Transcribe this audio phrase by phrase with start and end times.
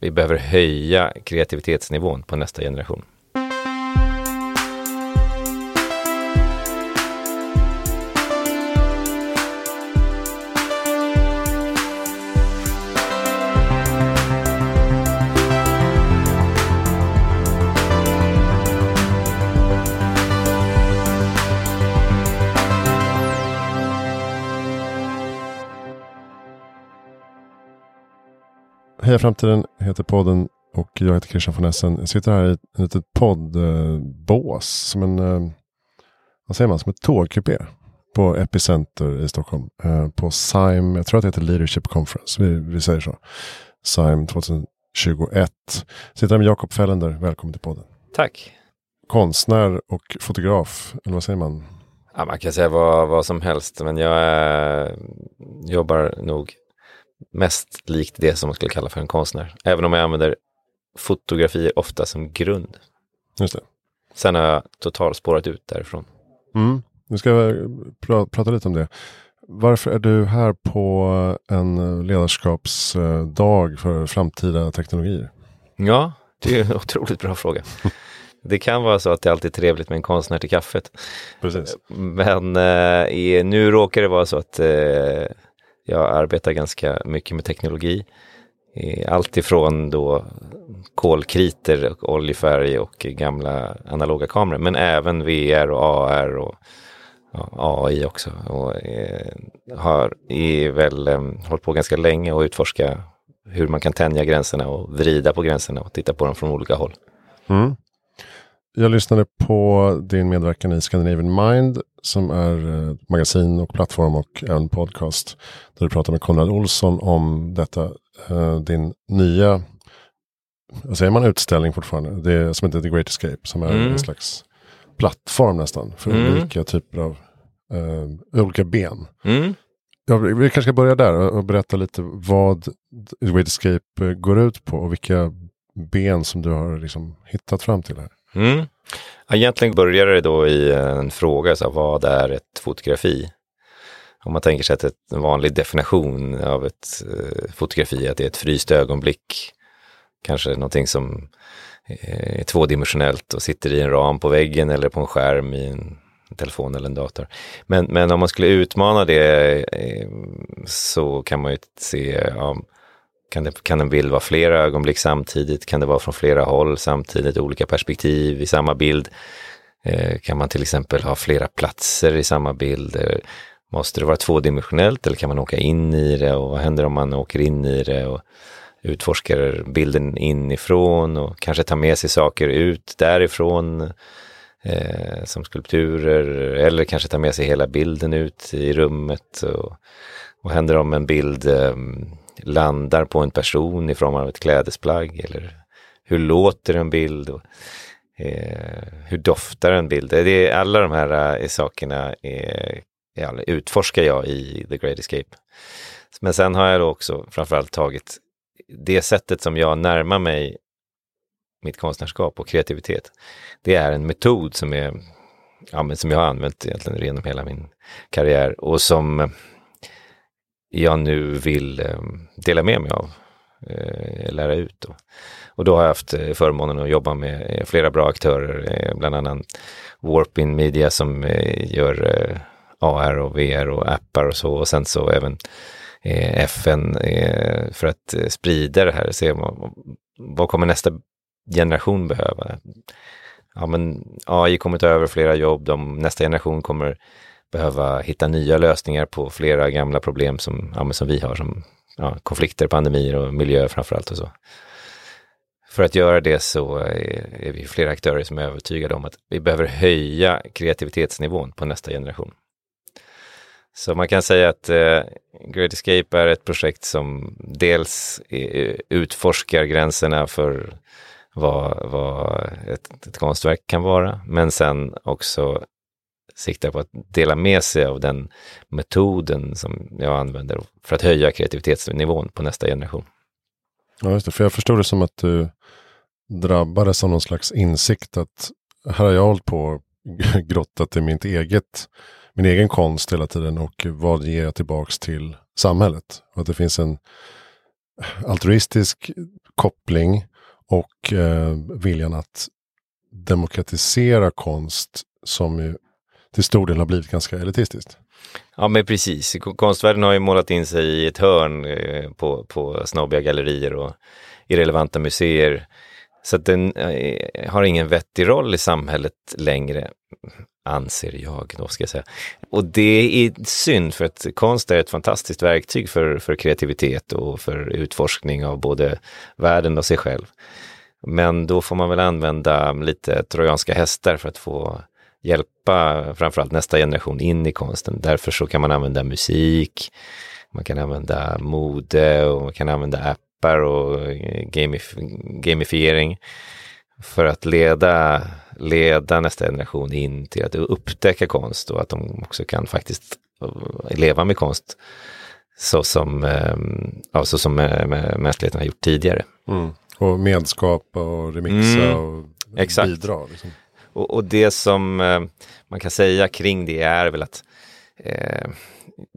[0.00, 3.02] vi behöver höja kreativitetsnivån på nästa generation.
[29.10, 31.96] Heja Framtiden heter podden och jag heter Christian von Essen.
[31.98, 34.66] Jag sitter här i ett litet poddbås.
[34.66, 35.50] Som en, eh,
[36.46, 37.58] vad säger man, som ett tågkupé.
[38.14, 39.68] På Epicenter i Stockholm.
[39.84, 42.42] Eh, på SIME, jag tror att det heter Leadership Conference.
[42.42, 43.16] Vi, vi säger så.
[43.84, 45.52] SIME 2021.
[46.14, 47.18] Sitter här med Jakob Fällender.
[47.20, 47.84] Välkommen till podden.
[48.14, 48.52] Tack.
[49.06, 50.94] Konstnär och fotograf.
[51.04, 51.64] Eller vad säger man?
[52.16, 54.92] Ja, man kan säga vad, vad som helst, men jag äh,
[55.64, 56.54] jobbar nog
[57.32, 59.54] mest likt det som man skulle kalla för en konstnär.
[59.64, 60.36] Även om jag använder
[60.98, 62.76] fotografier ofta som grund.
[63.40, 63.60] Just det.
[64.14, 66.04] Sen har jag totalt spårat ut därifrån.
[66.54, 66.82] Mm.
[67.06, 67.68] Nu ska vi
[68.00, 68.88] pra prata lite om det.
[69.48, 75.30] Varför är du här på en ledarskapsdag för framtida teknologier?
[75.76, 77.62] Ja, det är en otroligt bra fråga.
[78.42, 80.90] Det kan vara så att det alltid är trevligt med en konstnär till kaffet.
[81.40, 81.76] Precis.
[81.88, 85.24] Men eh, nu råkar det vara så att eh,
[85.84, 88.04] jag arbetar ganska mycket med teknologi.
[89.08, 90.24] Allt ifrån då
[90.94, 94.58] kolkriter och oljefärg och gamla analoga kameror.
[94.58, 96.54] Men även VR och AR och
[97.32, 98.30] ja, AI också.
[98.46, 99.32] Och eh,
[99.76, 103.02] har är väl eh, hållit på ganska länge och utforska
[103.44, 106.74] hur man kan tänja gränserna och vrida på gränserna och titta på dem från olika
[106.74, 106.92] håll.
[107.46, 107.76] Mm.
[108.74, 114.44] Jag lyssnade på din medverkan i Scandinavian Mind som är eh, magasin och plattform och
[114.48, 115.36] även podcast.
[115.78, 117.90] Där du pratar med Konrad Olsson om detta.
[118.28, 119.62] Eh, din nya,
[120.82, 122.22] vad säger man utställning fortfarande?
[122.22, 123.92] Det är som heter The Great Escape som är mm.
[123.92, 124.44] en slags
[124.98, 126.32] plattform nästan för mm.
[126.32, 127.16] olika typer av
[127.74, 129.06] uh, olika ben.
[129.24, 129.54] Mm.
[130.06, 132.64] Ja, vi kanske ska börja där och berätta lite vad
[133.20, 135.32] The Great Escape går ut på och vilka
[135.74, 138.08] ben som du har liksom hittat fram till här.
[138.34, 138.66] Mm.
[139.32, 143.30] Egentligen började det då i eh, en fråga, så här, vad är ett fotografi?
[144.24, 148.24] Om man tänker sig att en vanlig definition av ett eh, fotografi är att det
[148.24, 149.52] är ett fryst ögonblick.
[150.24, 151.28] Kanske någonting som
[151.86, 155.66] eh, är tvådimensionellt och sitter i en ram på väggen eller på en skärm i
[155.66, 155.98] en
[156.36, 157.26] telefon eller en dator.
[157.66, 160.08] Men, men om man skulle utmana det eh,
[160.66, 162.56] så kan man ju se ja,
[163.30, 165.66] kan, det, kan en bild vara flera ögonblick samtidigt?
[165.66, 169.08] Kan det vara från flera håll samtidigt, olika perspektiv i samma bild?
[169.84, 172.96] Eh, kan man till exempel ha flera platser i samma bild?
[172.96, 173.18] Eh,
[173.72, 176.92] måste det vara tvådimensionellt eller kan man åka in i det och vad händer om
[176.92, 178.20] man åker in i det och
[178.82, 183.92] utforskar bilden inifrån och kanske tar med sig saker ut därifrån
[184.62, 186.24] eh, som skulpturer
[186.54, 189.42] eller kanske tar med sig hela bilden ut i rummet.
[189.42, 189.76] Och
[190.42, 191.74] vad händer om en bild eh,
[192.36, 195.60] landar på en person i form av ett klädesplagg eller
[196.04, 197.40] hur låter en bild och
[198.18, 200.10] eh, hur doftar en bild.
[200.10, 202.82] Det är, alla de här eh, sakerna är,
[203.14, 205.36] är, utforskar jag i The Great Escape.
[206.20, 208.18] Men sen har jag då också framförallt tagit
[208.68, 210.56] det sättet som jag närmar mig
[211.62, 213.12] mitt konstnärskap och kreativitet.
[213.62, 215.00] Det är en metod som, är,
[215.72, 217.68] ja, men som jag har använt egentligen genom hela min
[218.10, 219.32] karriär och som
[220.70, 222.00] jag nu vill eh,
[222.36, 223.10] dela med mig av,
[223.66, 224.76] eh, lära ut.
[224.78, 224.94] Då.
[225.48, 229.38] Och då har jag haft eh, förmånen att jobba med flera bra aktörer, bland annat
[230.00, 231.24] Warpin Media som
[231.56, 232.38] gör
[232.78, 235.36] AR och VR och appar och så och sen så även
[236.02, 236.94] FN
[237.72, 239.72] för att sprida det här, se vad,
[240.18, 240.90] vad kommer nästa
[241.54, 242.58] generation behöva?
[243.54, 246.98] Ja men AI kommer ta över flera jobb, de, nästa generation kommer
[247.52, 251.64] behöva hitta nya lösningar på flera gamla problem som, ja, som vi har, som
[251.96, 254.30] ja, konflikter, pandemier och miljö framförallt och så.
[255.70, 259.14] För att göra det så är, är vi flera aktörer som är övertygade om att
[259.28, 262.34] vi behöver höja kreativitetsnivån på nästa generation.
[263.74, 265.02] Så man kan säga att eh,
[265.48, 268.20] Great Escape är ett projekt som dels
[268.88, 270.74] utforskar gränserna för
[271.34, 275.64] vad, vad ett, ett konstverk kan vara, men sen också
[276.34, 278.28] siktar på att dela med sig av den
[278.68, 283.04] metoden som jag använder för att höja kreativitetsnivån på nästa generation.
[284.00, 284.32] Ja, just det.
[284.32, 285.48] För jag förstod det som att du
[286.28, 288.50] drabbades av någon slags insikt att
[288.84, 289.82] här har jag hållit på och
[290.48, 291.88] grottat i mitt eget,
[292.34, 296.22] min egen konst hela tiden och vad ger jag tillbaks till samhället?
[296.34, 296.98] Och att det finns en
[298.26, 299.10] altruistisk
[299.54, 300.24] koppling
[300.66, 302.48] och eh, viljan att
[303.12, 305.76] demokratisera konst som ju
[306.34, 307.98] till stor del har blivit ganska elitistiskt.
[308.56, 312.82] Ja men precis, konstvärlden har ju målat in sig i ett hörn eh, på, på
[312.86, 313.92] snobbiga gallerier och
[314.48, 315.66] irrelevanta museer.
[316.22, 319.90] Så att den eh, har ingen vettig roll i samhället längre,
[320.64, 322.04] anser jag då ska jag säga.
[322.50, 327.40] Och det är synd för att konst är ett fantastiskt verktyg för, för kreativitet och
[327.40, 328.98] för utforskning av både
[329.36, 330.26] världen och sig själv.
[331.06, 334.82] Men då får man väl använda lite trojanska hästar för att få
[335.22, 338.00] hjälpa framförallt nästa generation in i konsten.
[338.00, 339.92] Därför så kan man använda musik,
[340.54, 344.94] man kan använda mode och man kan använda appar och eh, gamif
[345.42, 346.18] gamifiering
[347.02, 348.22] för att leda,
[348.58, 353.98] leda nästa generation in till att upptäcka konst och att de också kan faktiskt eh,
[353.98, 354.76] leva med konst
[355.58, 356.22] så som,
[357.12, 359.22] ja, så som mänskligheten har gjort tidigare.
[359.48, 359.70] Mm.
[359.98, 361.96] Och medskapa och remixa mm.
[361.96, 362.24] och
[362.56, 362.88] Exakt.
[362.88, 363.26] bidra.
[363.26, 363.50] Liksom.
[363.92, 365.20] Och, och, det som eh,
[365.68, 367.44] man kan säga kring det är väl att
[367.96, 368.50] eh,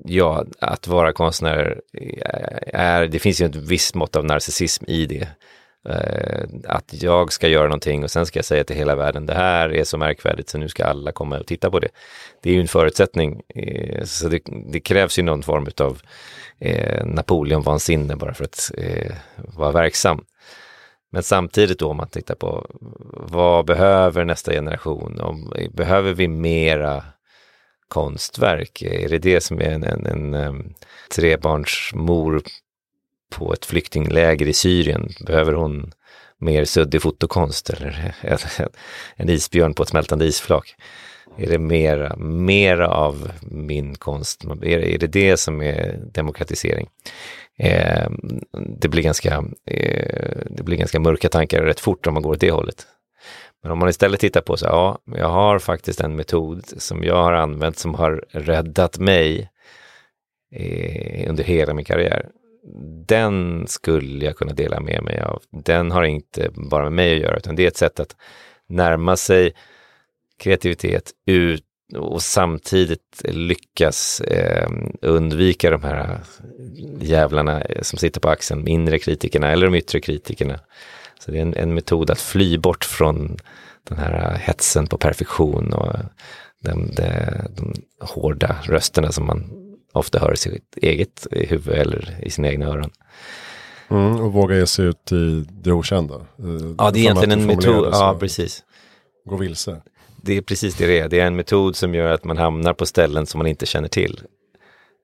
[0.06, 5.06] ja, att vara konstnär eh, är, det finns ju ett visst mått av narcissism i
[5.06, 5.28] det.
[5.90, 9.34] Eh, att jag ska göra någonting och sen ska jag säga till hela världen, det
[9.34, 11.90] här är så märkvärdigt så nu ska alla komma och titta på det.
[12.42, 14.42] Det är ju en förutsättning, eh, så det,
[14.72, 16.02] det, krävs ju någon form av
[16.60, 20.26] eh, Napoleon-vansinne bara för att eh, vara verksam.
[21.14, 22.68] Men samtidigt då om man tittar på
[23.12, 25.20] vad behöver nästa generation?
[25.20, 27.04] Om, behöver vi mera
[27.88, 28.82] konstverk?
[28.82, 30.74] Är det det som är en, en, en, en
[31.16, 32.42] trebarnsmor
[33.32, 35.10] på ett flyktingläger i Syrien?
[35.26, 35.92] Behöver hon
[36.38, 38.16] mer suddig fotokonst eller
[39.16, 40.76] en isbjörn på ett smältande isflak?
[41.38, 44.44] Är det mera, mera av min konst?
[44.44, 46.90] Är, är det det som är demokratisering?
[47.58, 48.10] Eh,
[48.80, 52.40] det, blir ganska, eh, det blir ganska mörka tankar rätt fort om man går åt
[52.40, 52.88] det hållet.
[53.64, 57.16] Men om man istället tittar på så, ja, jag har faktiskt en metod som jag
[57.16, 59.50] har använt som har räddat mig
[60.52, 62.30] eh, under hela min karriär.
[63.08, 65.44] Den skulle jag kunna dela med mig av.
[65.50, 68.16] Den har inte bara med mig att göra, utan det är ett sätt att
[68.68, 69.54] närma sig
[70.40, 71.66] kreativitet ut
[71.98, 74.72] och samtidigt lyckas eh,
[75.02, 76.20] undvika de här
[77.00, 80.60] jävlarna som sitter på axeln, inre kritikerna eller de yttre kritikerna.
[81.20, 83.38] Så det är en, en metod att fly bort från
[83.90, 85.96] den här hetsen på perfektion och
[86.64, 87.06] de, de,
[87.56, 89.52] de hårda rösterna som man
[89.92, 92.92] ofta hör i sitt eget huvud eller i sina egna öron.
[93.90, 96.26] Mm, och våga ge sig ut i det okända.
[96.78, 97.90] Ja, det är egentligen en metod.
[97.92, 98.64] Ja, precis.
[99.26, 99.82] Gå vilse
[100.26, 101.10] det är precis det det är.
[101.10, 103.88] Det är en metod som gör att man hamnar på ställen som man inte känner
[103.88, 104.22] till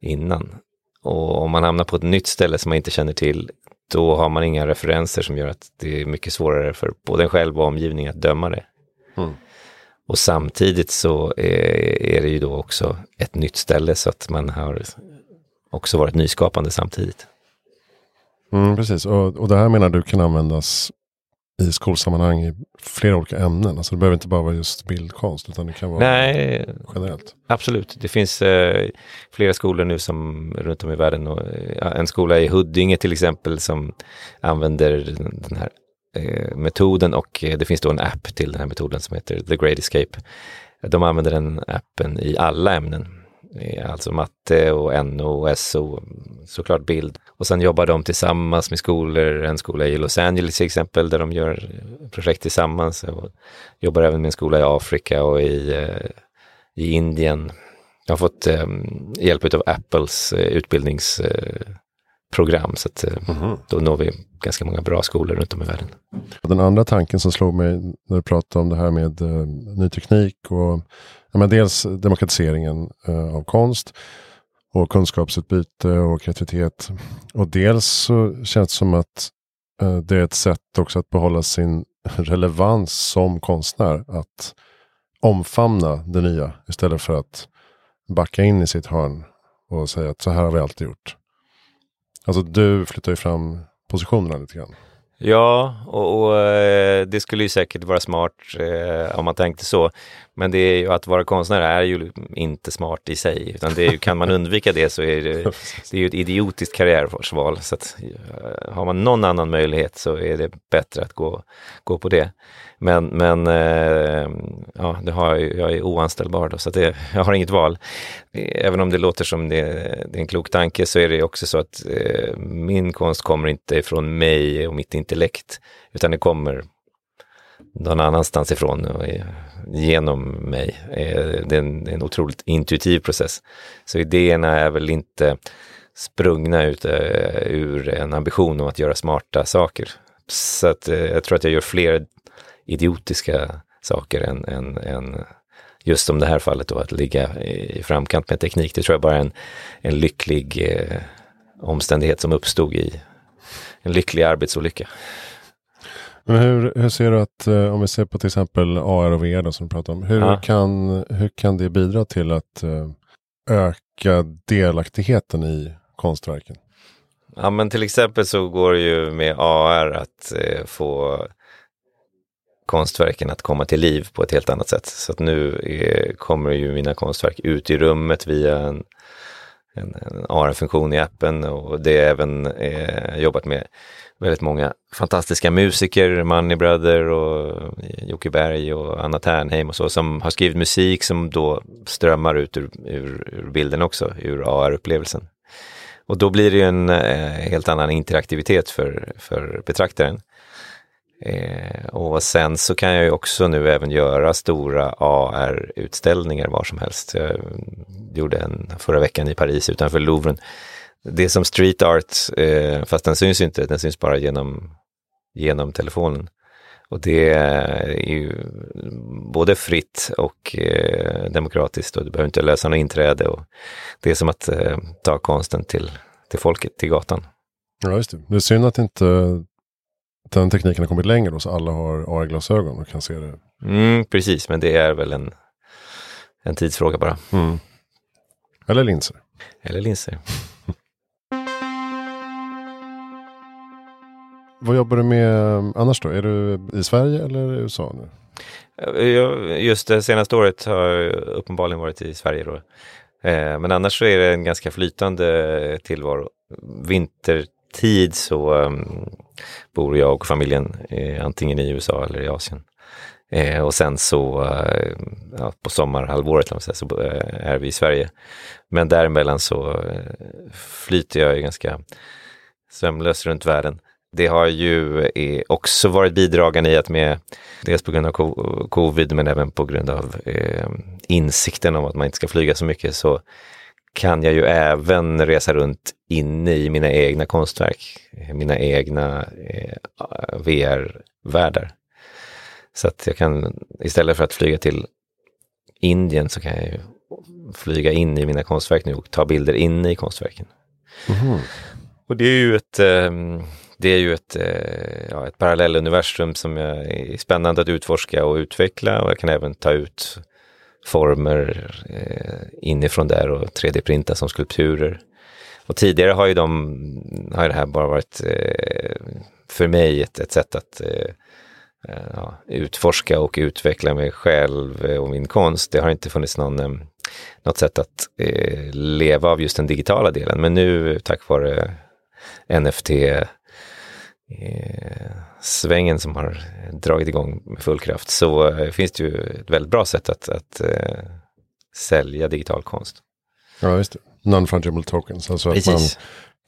[0.02, 0.56] innan.
[1.02, 3.52] Och om man hamnar på ett nytt ställe som man inte känner till,
[3.92, 7.30] då har man inga referenser som gör att det är mycket svårare för både en
[7.30, 8.64] själv och omgivningen att döma det.
[9.18, 9.34] Mm.
[10.08, 14.84] Och samtidigt så är, det ju då också ett nytt ställe så att man har
[15.70, 17.28] också varit nyskapande samtidigt.
[18.52, 20.92] Mm, precis, och, och det här menar du kan användas
[21.60, 23.78] i skolsammanhang i flera olika ämnen.
[23.78, 26.66] Alltså det behöver inte bara vara just bildkonst utan det kan vara Nej,
[26.96, 27.36] generellt.
[27.48, 28.90] Absolut, det finns eh,
[29.32, 33.12] flera skolor nu som runt om i världen och eh, en skola i Huddinge till
[33.12, 33.94] exempel som
[34.42, 35.16] använder
[35.50, 35.70] den här
[36.16, 39.40] eh, metoden och eh, det finns då en app till den här metoden som heter
[39.40, 40.20] The Great Escape.
[40.82, 43.19] De använder den appen i alla ämnen
[43.56, 46.04] Eh, alltså matte och NO och SO,
[46.46, 47.18] såklart bild.
[47.28, 51.20] Och sen jobbar de tillsammans med skolor, en skola i Los Angeles till exempel, där
[51.20, 51.70] de gör
[52.12, 53.04] projekt tillsammans.
[53.04, 53.30] Och
[53.80, 56.10] jobbar även med en skola i Afrika och i, eh,
[56.76, 57.52] i Indien.
[58.06, 61.22] Jag har fått ehm, hjälp av Apples eh, utbildnings
[62.38, 63.58] uh, så att, mm.
[63.70, 64.12] då når vi
[64.44, 65.88] ganska många bra skolor runt om i världen.
[66.42, 69.22] Den andra tanken som slog mig när du pratade om det här med
[69.78, 70.82] ny teknik och
[71.32, 73.94] ja, men dels demokratiseringen eh, av konst
[74.74, 76.90] och kunskapsutbyte och kreativitet.
[77.34, 79.30] Och dels så känns det som att
[79.82, 84.06] eh, det är ett sätt också att behålla sin relevans som konstnär.
[84.08, 84.56] Att
[85.22, 87.48] omfamna det nya istället för att
[88.16, 89.24] backa in i sitt hörn
[89.70, 91.19] och säga att så här har vi alltid gjort.
[92.30, 94.76] Alltså du flyttar ju fram positionerna lite grann.
[95.22, 99.92] Ja, och, och, eh, det skulle ju säkert vara smart eh, om man tänkte så.
[100.34, 103.86] Men det är ju att vara konstnär är ju inte smart i sig, utan det
[103.86, 105.44] är, kan man undvika det så är det,
[105.92, 107.58] det är ju ett idiotiskt karriärval.
[107.62, 111.44] Så att, eh, har man någon annan möjlighet så är det bättre att gå,
[111.84, 112.32] gå på det.
[112.82, 114.30] Men, men eh,
[114.74, 117.78] ja, det har jag, jag är oanställbar då, så det, jag har inget val.
[118.34, 119.62] Även om det låter som det,
[120.10, 123.48] det är en klok tanke så är det också så att eh, min konst kommer
[123.48, 125.62] inte ifrån mig och mitt intellekt,
[125.94, 126.64] utan det kommer
[127.74, 129.06] någon annanstans ifrån och
[129.68, 130.78] genom mig.
[130.92, 133.42] Eh, det är en, en otroligt intuitiv process.
[133.86, 135.38] Så idéerna är väl inte
[135.96, 139.92] sprungna ut eh, ur en ambition om att göra smarta saker.
[140.28, 142.06] Så att eh, jag tror att jag gör fler
[142.66, 145.26] idiotiska saker än, än, än
[145.84, 148.76] just som det här fallet då, att ligga i framkant med teknik.
[148.76, 149.32] Det tror jag bara är en,
[149.82, 151.02] en lycklig eh,
[151.62, 153.02] omständighet som uppstod i
[153.82, 154.88] en lycklig arbetsolycka.
[156.24, 159.26] Men hur, hur ser du att, eh, om vi ser på till exempel AR och
[159.26, 160.38] VR då, som du pratar om, hur, ja.
[160.38, 162.90] kan, hur kan det bidra till att eh,
[163.50, 166.56] öka delaktigheten i konstverken?
[167.36, 171.20] Ja men till exempel så går det ju med AR att eh, få
[172.66, 174.86] konstverken att komma till liv på ett helt annat sätt.
[174.86, 178.84] Så att nu är, kommer ju mina konstverk ut i rummet via en,
[179.76, 183.68] en, en AR-funktion i appen och det är även eh, jobbat med
[184.20, 189.90] väldigt många fantastiska musiker, Money Brother och eh, Jocke Berg och Anna Ternheim och så,
[189.90, 195.28] som har skrivit musik som då strömmar ut ur, ur, ur bilden också, ur AR-upplevelsen.
[196.08, 200.20] Och då blir det ju en eh, helt annan interaktivitet för, för betraktaren.
[201.26, 206.78] Eh, och sen så kan jag ju också nu även göra stora AR-utställningar var som
[206.78, 207.14] helst.
[207.14, 207.40] Jag
[208.14, 210.38] gjorde en förra veckan i Paris utanför Louvren.
[211.04, 214.72] Det är som street art, eh, fast den syns inte, den syns bara genom,
[215.34, 216.30] genom telefonen.
[216.90, 218.34] Och det är ju
[219.34, 223.28] både fritt och eh, demokratiskt och du behöver inte lösa något inträde.
[223.28, 223.40] Och
[224.00, 225.92] det är som att eh, ta konsten till,
[226.30, 227.26] till folket, till gatan.
[227.84, 228.22] Ja, just det.
[228.28, 229.06] Det är synd att inte
[230.30, 233.34] den tekniken har kommit längre då, så alla har AR-glasögon och kan se det.
[233.64, 235.34] Mm, precis, men det är väl en,
[236.44, 237.18] en tidsfråga bara.
[237.32, 237.60] Mm.
[238.68, 239.18] Eller linser.
[239.62, 240.18] Eller linser.
[244.62, 245.36] Vad jobbar du med
[245.76, 246.10] annars då?
[246.10, 248.10] Är du i Sverige eller i USA nu?
[249.58, 252.56] Just det senaste året har jag uppenbarligen varit i Sverige då.
[253.30, 256.30] Eh, men annars så är det en ganska flytande tillvaro.
[256.88, 259.10] Vintertid så um,
[259.76, 262.64] bor jag och familjen eh, antingen i USA eller i Asien.
[263.32, 264.92] Eh, och sen så eh,
[265.38, 268.10] ja, på sommarhalvåret säga, så eh, är vi i Sverige.
[268.70, 271.80] Men däremellan så eh, flyter jag ganska
[272.72, 273.80] sömlöst runt världen.
[274.12, 277.20] Det har ju eh, också varit bidragande i att med,
[277.66, 278.12] dels på grund av
[278.70, 280.68] covid men även på grund av eh,
[281.08, 283.22] insikten om att man inte ska flyga så mycket så
[283.94, 288.00] kan jag ju även resa runt inne i mina egna konstverk,
[288.34, 289.78] mina egna eh,
[290.40, 291.72] VR-världar.
[292.74, 294.86] Så att jag kan, istället för att flyga till
[295.80, 296.80] Indien så kan jag ju
[297.54, 300.46] flyga in i mina konstverk nu och ta bilder inne i konstverken.
[301.08, 301.40] Mm.
[302.08, 303.44] Och det är ju ett, ehm,
[303.78, 309.02] det är ju ett, eh, ja, ett parallelluniversum som är spännande att utforska och utveckla
[309.02, 310.20] och jag kan även ta ut
[310.86, 315.00] former eh, inifrån där och 3D-printa som skulpturer.
[315.66, 318.96] Och tidigare har ju de, har det här bara varit eh,
[319.50, 321.12] för mig ett, ett sätt att eh,
[321.88, 325.72] eh ja, utforska och utveckla mig själv eh, och min konst.
[325.72, 326.70] Det har inte funnits någon, eh,
[327.44, 330.42] något sätt att eh, leva av just den digitala delen.
[330.42, 331.74] Men nu tack vare
[332.62, 332.92] NFT
[334.32, 336.38] Eh, svängen som har
[336.74, 340.30] dragit igång med full kraft så eh, finns det ju ett väldigt bra sätt att,
[340.30, 341.10] att uh,
[341.76, 342.98] sälja digital konst.
[343.62, 344.00] Ja, just det.
[344.30, 345.68] Non-fungible tokens, alltså Precis.
[345.68, 345.90] att man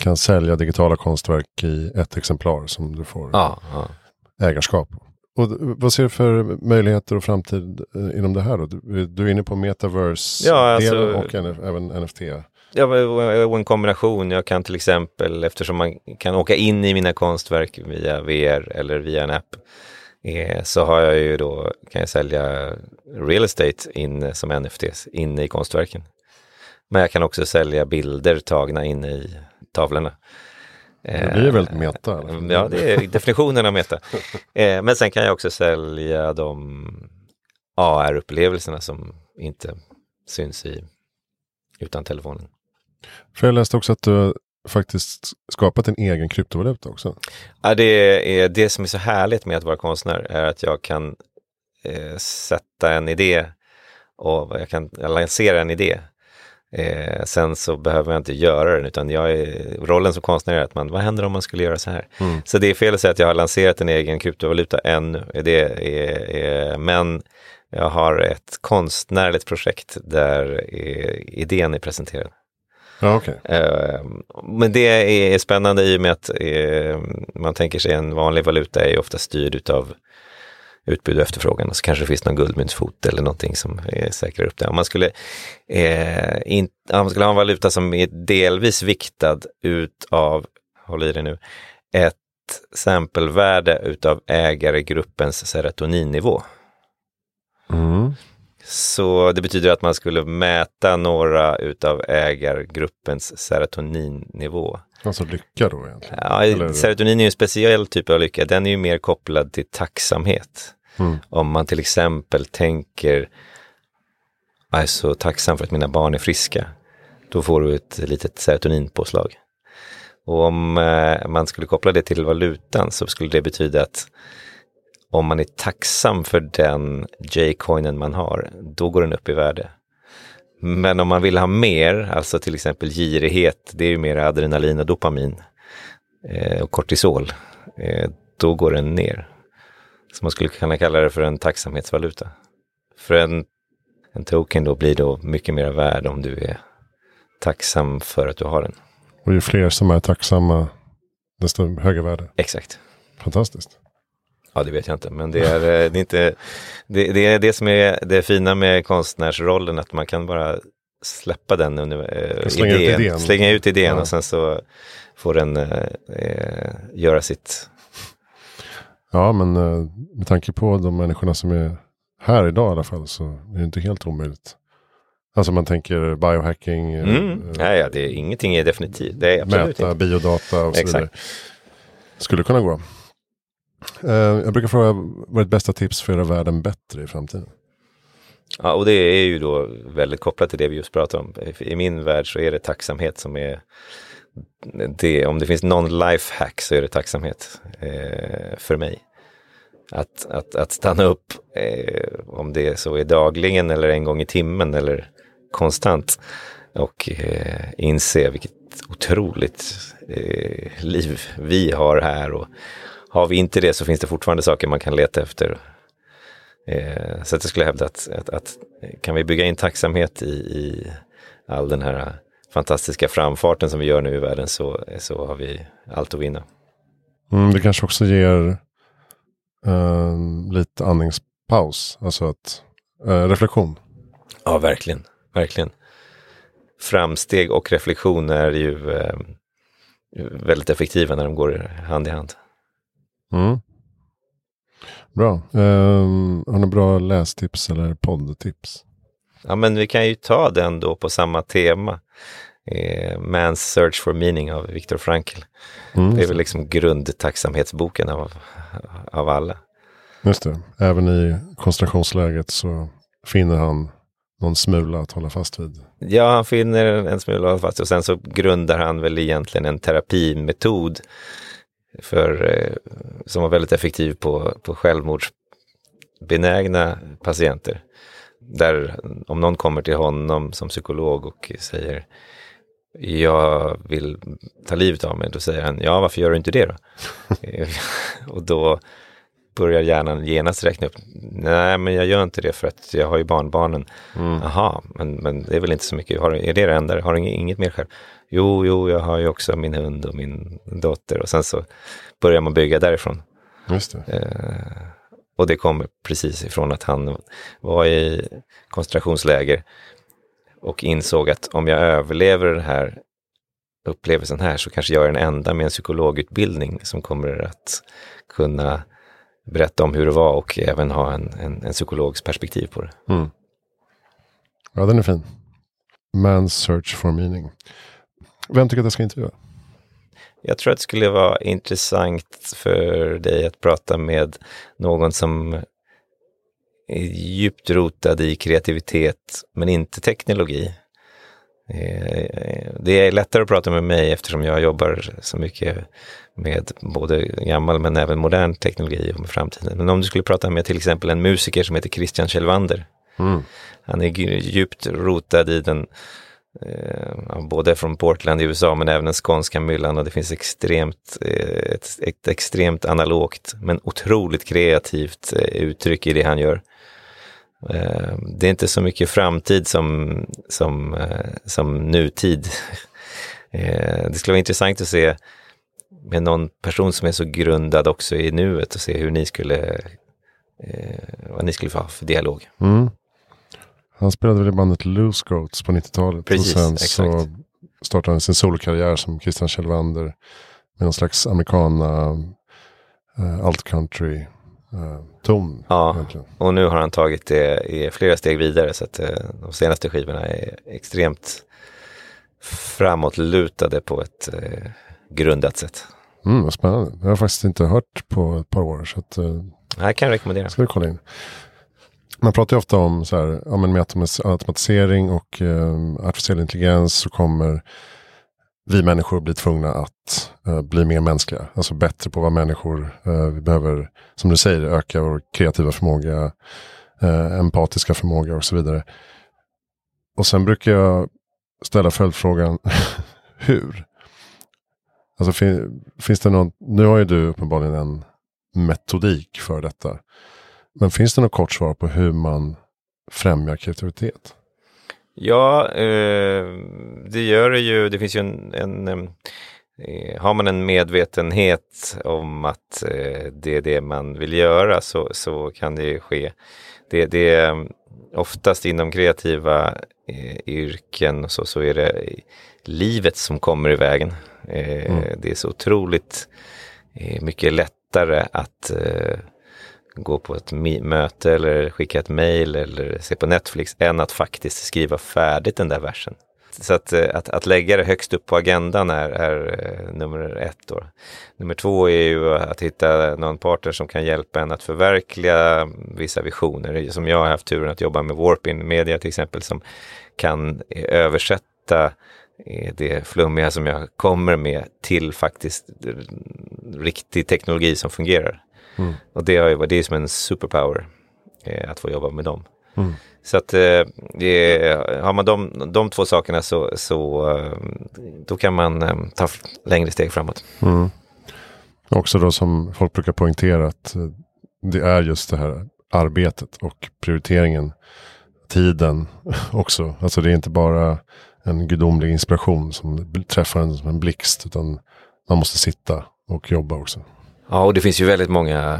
[0.03, 3.87] kan sälja digitala konstverk i ett exemplar som du får ja, ja.
[4.47, 4.89] ägarskap.
[5.37, 8.65] Och vad ser du för möjligheter och framtid inom det här då?
[8.65, 12.21] Du, du är inne på metaverse ja, alltså, och även NFT.
[12.73, 12.85] Ja,
[13.45, 14.31] och en kombination.
[14.31, 18.99] Jag kan till exempel, eftersom man kan åka in i mina konstverk via VR eller
[18.99, 19.55] via en app,
[20.23, 22.73] eh, så har jag ju då, kan jag sälja
[23.15, 26.03] real estate in som NFTs inne i konstverken.
[26.89, 29.35] Men jag kan också sälja bilder tagna inne i
[29.71, 30.15] tavlorna.
[31.03, 32.19] Det blir väldigt meta.
[32.19, 32.53] Eller?
[32.53, 33.99] Ja, det är definitionen av meta.
[34.53, 37.09] Eh, men sen kan jag också sälja de
[37.75, 39.75] AR-upplevelserna som inte
[40.27, 40.83] syns i
[41.79, 42.47] utan telefonen.
[43.35, 44.33] För jag läste också att du
[44.69, 47.15] faktiskt skapat en egen kryptovaluta också.
[47.61, 47.83] Ja, det
[48.41, 51.15] är det som är så härligt med att vara konstnär är att jag kan
[51.83, 53.45] eh, sätta en idé
[54.17, 55.99] och jag kan lansera en idé.
[56.75, 60.61] Eh, sen så behöver jag inte göra den utan jag är, rollen som konstnär är
[60.61, 62.07] att man, vad händer om man skulle göra så här?
[62.19, 62.41] Mm.
[62.45, 65.61] Så det är fel att säga att jag har lanserat en egen kryptovaluta ännu, det
[65.61, 67.21] är, är, men
[67.69, 70.73] jag har ett konstnärligt projekt där
[71.33, 72.31] idén är presenterad.
[73.01, 73.33] Ja, okay.
[73.43, 73.99] Eh,
[74.43, 76.99] men det är spännande i och med att eh,
[77.35, 79.93] man tänker sig en vanlig valuta är ofta styrd av
[80.85, 83.81] utbud och efterfrågan och så kanske det finns någon guldmyntsfot eller någonting som
[84.11, 84.67] säkrar upp det.
[84.67, 85.11] Om man skulle,
[85.69, 90.45] eh, in, om man skulle ha en valuta som är delvis viktad utav,
[90.85, 91.37] håll i det nu,
[91.93, 92.15] ett
[92.75, 96.41] sampelvärde utav ägaregruppens serotoninnivå.
[97.69, 98.13] Mm.
[98.71, 104.79] Så det betyder att man skulle mäta några utav ägargruppens serotoninnivå.
[105.03, 106.19] Alltså lycka då egentligen?
[106.21, 106.73] Ja, Eller...
[106.73, 108.45] serotonin är ju en speciell typ av lycka.
[108.45, 110.73] Den är ju mer kopplad till tacksamhet.
[110.97, 111.17] Mm.
[111.29, 113.29] Om man till exempel tänker,
[114.71, 116.67] jag är så tacksam för att mina barn är friska.
[117.29, 119.33] Då får du ett litet serotoninpåslag.
[120.25, 124.07] Och om eh, man skulle koppla det till valutan så skulle det betyda att
[125.11, 129.69] om man är tacksam för den J-coinen man har, då går den upp i värde.
[130.61, 134.79] Men om man vill ha mer, alltså till exempel girighet, det är ju mer adrenalin
[134.79, 135.35] och dopamin
[136.29, 137.31] eh, och kortisol,
[137.77, 139.27] eh, då går den ner.
[140.13, 142.29] Så man skulle kunna kalla det för en tacksamhetsvaluta.
[142.97, 143.45] För en,
[144.13, 146.57] en token då blir då mycket mer värd om du är
[147.39, 148.73] tacksam för att du har den.
[149.25, 150.67] Och ju fler som är tacksamma,
[151.39, 152.27] desto högre värde.
[152.35, 152.79] Exakt.
[153.17, 153.81] Fantastiskt.
[154.53, 156.35] Ja, det vet jag inte, men det är, eh, det är inte,
[156.87, 160.59] det, det, är det som är det fina med konstnärsrollen, att man kan bara
[161.01, 164.01] släppa den äh, slänga idén, ut idén, slänga ut idén ja.
[164.01, 164.61] och sen så
[165.15, 167.69] får den eh, eh, göra sitt.
[169.11, 171.77] Ja, men eh, med tanke på de människorna som är
[172.21, 174.55] här idag i alla fall så är det inte helt omöjligt.
[175.35, 176.93] Alltså man tänker biohacking.
[176.93, 177.31] Mm.
[177.31, 179.19] Eh, ja, ja, det är, ingenting är definitivt.
[179.19, 179.95] Det är mäta inte.
[179.95, 180.95] biodata och så Exakt.
[180.95, 181.09] vidare.
[182.17, 182.79] Skulle kunna gå.
[184.03, 184.93] Eh, jag brukar fråga,
[185.27, 187.49] vad är ditt bästa tips för att göra världen bättre i framtiden?
[188.57, 191.33] Ja, och det är ju då väldigt kopplat till det vi just pratade om.
[191.59, 193.61] I min värld så är det tacksamhet som är
[194.97, 195.25] det.
[195.25, 198.99] Om det finns någon lifehack så är det tacksamhet eh, för mig.
[199.91, 204.25] Att, att, att stanna upp, eh, om det så är dagligen eller en gång i
[204.25, 205.09] timmen eller
[205.51, 206.19] konstant
[206.73, 208.51] och eh, inse vilket
[208.89, 209.75] otroligt
[210.09, 212.47] eh, liv vi har här och
[213.11, 215.57] har vi inte det så finns det fortfarande saker man kan leta efter.
[216.67, 218.57] Eh, så att jag skulle hävda att, att, att,
[219.01, 220.91] kan vi bygga in tacksamhet i, i
[221.47, 222.15] all den här
[222.53, 226.43] fantastiska framfarten som vi gör nu i världen så, så har vi allt att vinna.
[227.31, 228.57] Mm, det kanske också ger
[229.67, 232.63] uh, lite andningspaus, alltså att,
[233.07, 233.79] uh, reflektion.
[234.43, 235.69] Ja, verkligen, verkligen.
[236.79, 239.19] Framsteg och reflektion är ju uh,
[240.31, 242.33] väldigt effektiva när de går hand i hand.
[243.31, 243.59] Mm.
[245.13, 245.41] Bra.
[245.51, 248.85] Um, har ni bra lästips eller poddtips?
[249.43, 251.99] Ja, men vi kan ju ta den då på samma tema.
[252.71, 255.41] Eh, Man's Search for Meaning av Viktor Frankl.
[255.93, 258.31] Mm, det är väl liksom grundtacksamhetsboken av,
[259.11, 259.57] av alla.
[260.23, 260.59] Just det.
[260.79, 262.89] Även i koncentrationsläget så
[263.25, 263.89] finner han
[264.41, 265.79] någon smula att hålla fast vid.
[265.99, 269.19] Ja, han finner en smula att hålla fast vid och sen så grundar han väl
[269.19, 270.99] egentligen en terapimetod
[271.99, 272.73] för, eh,
[273.25, 277.83] som var väldigt effektiv på, på självmordsbenägna patienter.
[278.39, 282.05] Där om någon kommer till honom som psykolog och säger
[282.99, 284.17] jag vill
[284.67, 286.75] ta livet av mig, då säger han ja varför gör du inte det då?
[288.27, 288.79] och då
[289.55, 290.95] börjar hjärnan genast räkna upp,
[291.31, 293.85] nej men jag gör inte det för att jag har ju barnbarnen.
[294.15, 294.39] Mm.
[294.43, 297.13] Jaha, men, men det är väl inte så mycket, har, är det det enda, har
[297.13, 297.87] du inget mer själv?
[298.29, 301.65] Jo, jo, jag har ju också min hund och min dotter och sen så
[302.21, 303.21] börjar man bygga därifrån.
[303.69, 304.13] Just det.
[304.13, 304.87] Eh,
[305.37, 307.17] och det kommer precis ifrån att han
[307.61, 308.27] var i
[308.69, 309.63] koncentrationsläger
[310.61, 313.01] och insåg att om jag överlever den här
[313.85, 317.83] upplevelsen här så kanske jag är den enda med en psykologutbildning som kommer att
[318.35, 318.83] kunna
[319.51, 322.91] berätta om hur det var och även ha en, en, en psykologs perspektiv på det.
[323.09, 323.29] Mm.
[324.73, 325.23] Ja, den är fin.
[326.17, 327.51] Man's search for meaning.
[328.49, 329.31] Vem tycker att jag ska intervjua?
[330.41, 334.37] Jag tror att det skulle vara intressant för dig att prata med
[334.77, 335.53] någon som
[336.87, 340.73] är djupt rotad i kreativitet men inte teknologi.
[341.73, 345.77] Eh, det är lättare att prata med mig eftersom jag jobbar så mycket
[346.35, 349.77] med både gammal men även modern teknologi och med framtiden.
[349.77, 352.85] Men om du skulle prata med till exempel en musiker som heter Christian Kjellvander.
[353.19, 353.43] Mm.
[353.83, 355.87] Han är djupt rotad i den
[356.61, 361.17] eh, både från Portland i USA men även den skånska myllan och det finns extremt,
[361.21, 366.61] eh, ett, ett, extremt analogt men otroligt kreativt eh, uttryck i det han gör.
[367.69, 370.15] Eh, det är inte så mycket framtid som,
[370.49, 372.47] som, eh, som nutid
[373.53, 375.15] Eh, det skulle vara intressant att se
[376.03, 379.81] med någon person som är så grundad också i nuet och se hur ni skulle,
[381.29, 382.49] vad ni skulle få ha för dialog.
[382.61, 382.89] Mm.
[384.01, 386.25] Han spelade väl i bandet Loose Goats på 90-talet.
[386.25, 386.95] Precis, och sen exakt.
[386.95, 387.27] så
[387.85, 390.03] startade han sin solokarriär som Christian Kjellvander.
[390.77, 392.11] Med någon slags americana,
[393.19, 394.25] uh, alt country
[394.73, 395.63] uh, ton.
[395.67, 395.93] Ja.
[395.95, 396.25] egentligen.
[396.37, 399.07] Och nu har han tagit det i flera steg vidare så att eh,
[399.41, 401.43] de senaste skivorna är extremt
[402.77, 404.69] framåtlutade på ett eh,
[405.09, 405.83] grundat sätt.
[406.25, 406.91] Mm, vad spännande.
[407.01, 408.85] Jag har faktiskt inte hört på ett par år.
[408.85, 409.17] Så att,
[409.77, 410.49] här kan jag rekommendera.
[410.49, 410.99] ska vi kolla in.
[412.23, 413.85] Man pratar ju ofta om så här, ja, men med
[414.23, 417.63] automatisering och eh, artificiell intelligens så kommer
[418.71, 421.47] vi människor blir tvungna att eh, bli mer mänskliga.
[421.53, 422.99] Alltså bättre på vad människor.
[423.03, 426.31] Eh, vi behöver, som du säger, öka vår kreativa förmåga,
[427.01, 428.83] eh, empatiska förmåga och så vidare.
[430.17, 431.09] Och sen brukar jag
[431.61, 432.59] ställa följdfrågan,
[433.37, 433.85] hur?
[435.19, 438.03] Alltså fin, finns det någon, nu har ju du uppenbarligen en
[438.55, 439.99] metodik för detta.
[440.79, 442.55] Men finns det något kort svar på hur man
[443.11, 444.35] främjar kreativitet?
[445.13, 446.45] Ja, eh,
[447.09, 447.89] det gör det ju.
[447.89, 453.61] Det finns ju en, en eh, har man en medvetenhet om att eh, det är
[453.61, 456.31] det man vill göra så, så kan det ju ske.
[456.89, 457.67] Det, det är
[458.15, 459.67] oftast inom kreativa
[460.07, 462.05] eh, yrken så, så är det
[462.63, 464.13] livet som kommer i vägen.
[464.47, 465.03] Eh, Mm.
[465.17, 466.27] Det är så otroligt
[466.95, 468.71] eh, mycket lättare att
[469.95, 470.51] gå på ett
[470.81, 475.69] möte eller skicka ett mejl eller se på Netflix än att faktiskt skriva färdigt den
[475.69, 476.15] där versen.
[476.51, 480.35] Så att, eh, att, att lägga det högst upp på agendan är, är eh, nummer
[480.35, 480.57] ett.
[480.67, 480.83] Då.
[481.37, 486.21] Nummer två är ju att hitta någon partner som kan hjälpa en att förverkliga vissa
[486.21, 486.89] visioner.
[486.89, 489.61] Som jag har haft turen att jobba med Warpin Media till exempel som
[490.15, 491.91] kan eh, översätta
[492.73, 495.65] det flummiga som jag kommer med till faktiskt
[496.73, 498.43] riktig teknologi som fungerar.
[498.81, 498.93] Mm.
[499.13, 500.87] Och det har ju det är som en superpower
[501.43, 502.43] eh, att få jobba med dem.
[502.77, 502.93] Mm.
[503.23, 503.81] Så att eh,
[504.13, 504.59] det,
[505.01, 507.57] har man de, de två sakerna så, så eh,
[508.27, 509.27] då kan man eh, ta
[509.65, 510.43] längre steg framåt.
[510.61, 510.89] Mm.
[511.89, 514.07] Också då som folk brukar poängtera att eh,
[514.61, 517.71] det är just det här arbetet och prioriteringen.
[518.49, 519.07] Tiden
[519.51, 519.95] också.
[519.99, 520.97] Alltså det är inte bara
[521.43, 524.45] en gudomlig inspiration som träffar en som en blixt.
[524.45, 524.79] Utan
[525.29, 526.99] man måste sitta och jobba också.
[527.51, 528.79] Ja, och det finns ju väldigt många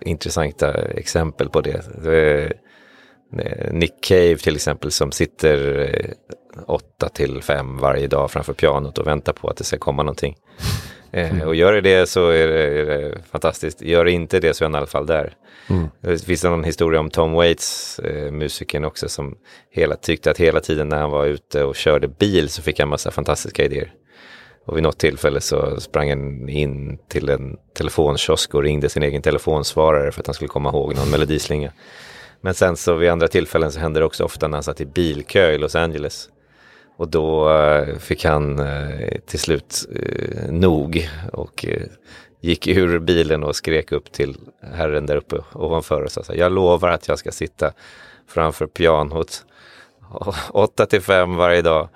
[0.00, 1.80] intressanta exempel på det.
[2.06, 6.10] eh, Nick Cave till exempel som sitter eh,
[6.66, 10.36] åtta till fem varje dag framför pianot och väntar på att det ska komma någonting.
[11.12, 13.82] Eh, och gör det det så är det, är det fantastiskt.
[13.82, 15.34] Gör det inte det så är han i alla fall där.
[15.70, 15.88] Mm.
[16.00, 19.36] Det finns någon historia om Tom Waits, eh, musikern också, som
[19.70, 22.88] hela, tyckte att hela tiden när han var ute och körde bil så fick han
[22.88, 23.92] massa fantastiska idéer.
[24.64, 29.22] Och vid något tillfälle så sprang han in till en telefonkiosk och ringde sin egen
[29.22, 31.72] telefonsvarare för att han skulle komma ihåg någon melodislinga.
[32.40, 34.86] Men sen så vid andra tillfällen så hände det också ofta när han satt i
[34.86, 36.28] bilkö i Los Angeles.
[36.96, 41.66] Och då eh, fick han eh, till slut eh, nog och
[42.40, 46.40] gick ur bilen och skrek upp till herren där uppe ovanför och sa så här,
[46.40, 47.72] jag lovar att jag ska sitta
[48.28, 49.44] framför pianot
[50.50, 51.88] åtta till fem varje dag.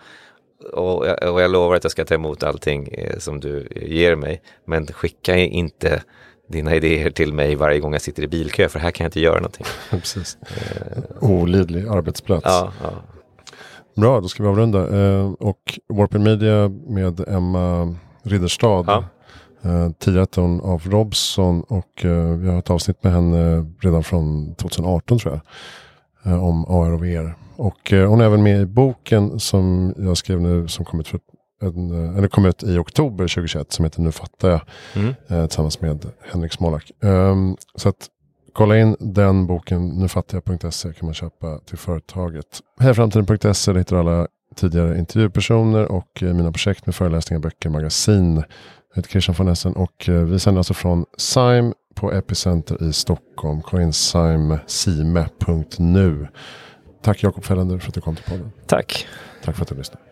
[0.73, 4.17] Och jag, och jag lovar att jag ska ta emot allting eh, som du ger
[4.17, 4.43] mig.
[4.65, 6.03] Men skicka inte
[6.49, 9.21] dina idéer till mig varje gång jag sitter i bilkö för här kan jag inte
[9.21, 9.67] göra någonting.
[9.91, 10.39] Precis.
[11.21, 12.45] Olidlig arbetsplats.
[12.45, 12.91] Ja, ja.
[13.97, 14.99] Bra, då ska vi avrunda.
[14.99, 18.85] Eh, och Warpin Media med Emma Ridderstad.
[18.87, 19.05] Ja.
[19.63, 25.19] Eh, hon av Robson och eh, vi har ett avsnitt med henne redan från 2018
[25.19, 26.33] tror jag.
[26.33, 27.46] Eh, om AR och VR.
[27.57, 31.09] Och eh, hon är även med i boken som jag skrev nu som kom ut,
[31.09, 31.21] för
[31.63, 34.61] en, eh, eller kom ut i oktober 2021 som heter Nu fattar jag.
[34.95, 35.15] Mm.
[35.29, 36.91] eh, tillsammans med Henrik Smolak.
[37.01, 38.09] Um, så att
[38.53, 42.61] kolla in den boken, nufattiga.se kan man köpa till företaget.
[42.81, 48.37] Hejaframtiden.se, där hittar alla tidigare intervjupersoner och eh, mina projekt med föreläsningar, böcker, magasin.
[48.37, 48.45] Jag
[48.97, 53.63] heter Christian von Essen och eh, vi sänder alltså från Sime på Epicenter i Stockholm.
[53.63, 53.93] Kolla in
[54.67, 56.27] sime.nu.
[57.07, 58.53] Tack Jakob Fellander för att du kom till podden.
[58.67, 59.07] Tack.
[59.45, 60.06] Tack för att du lyssnade.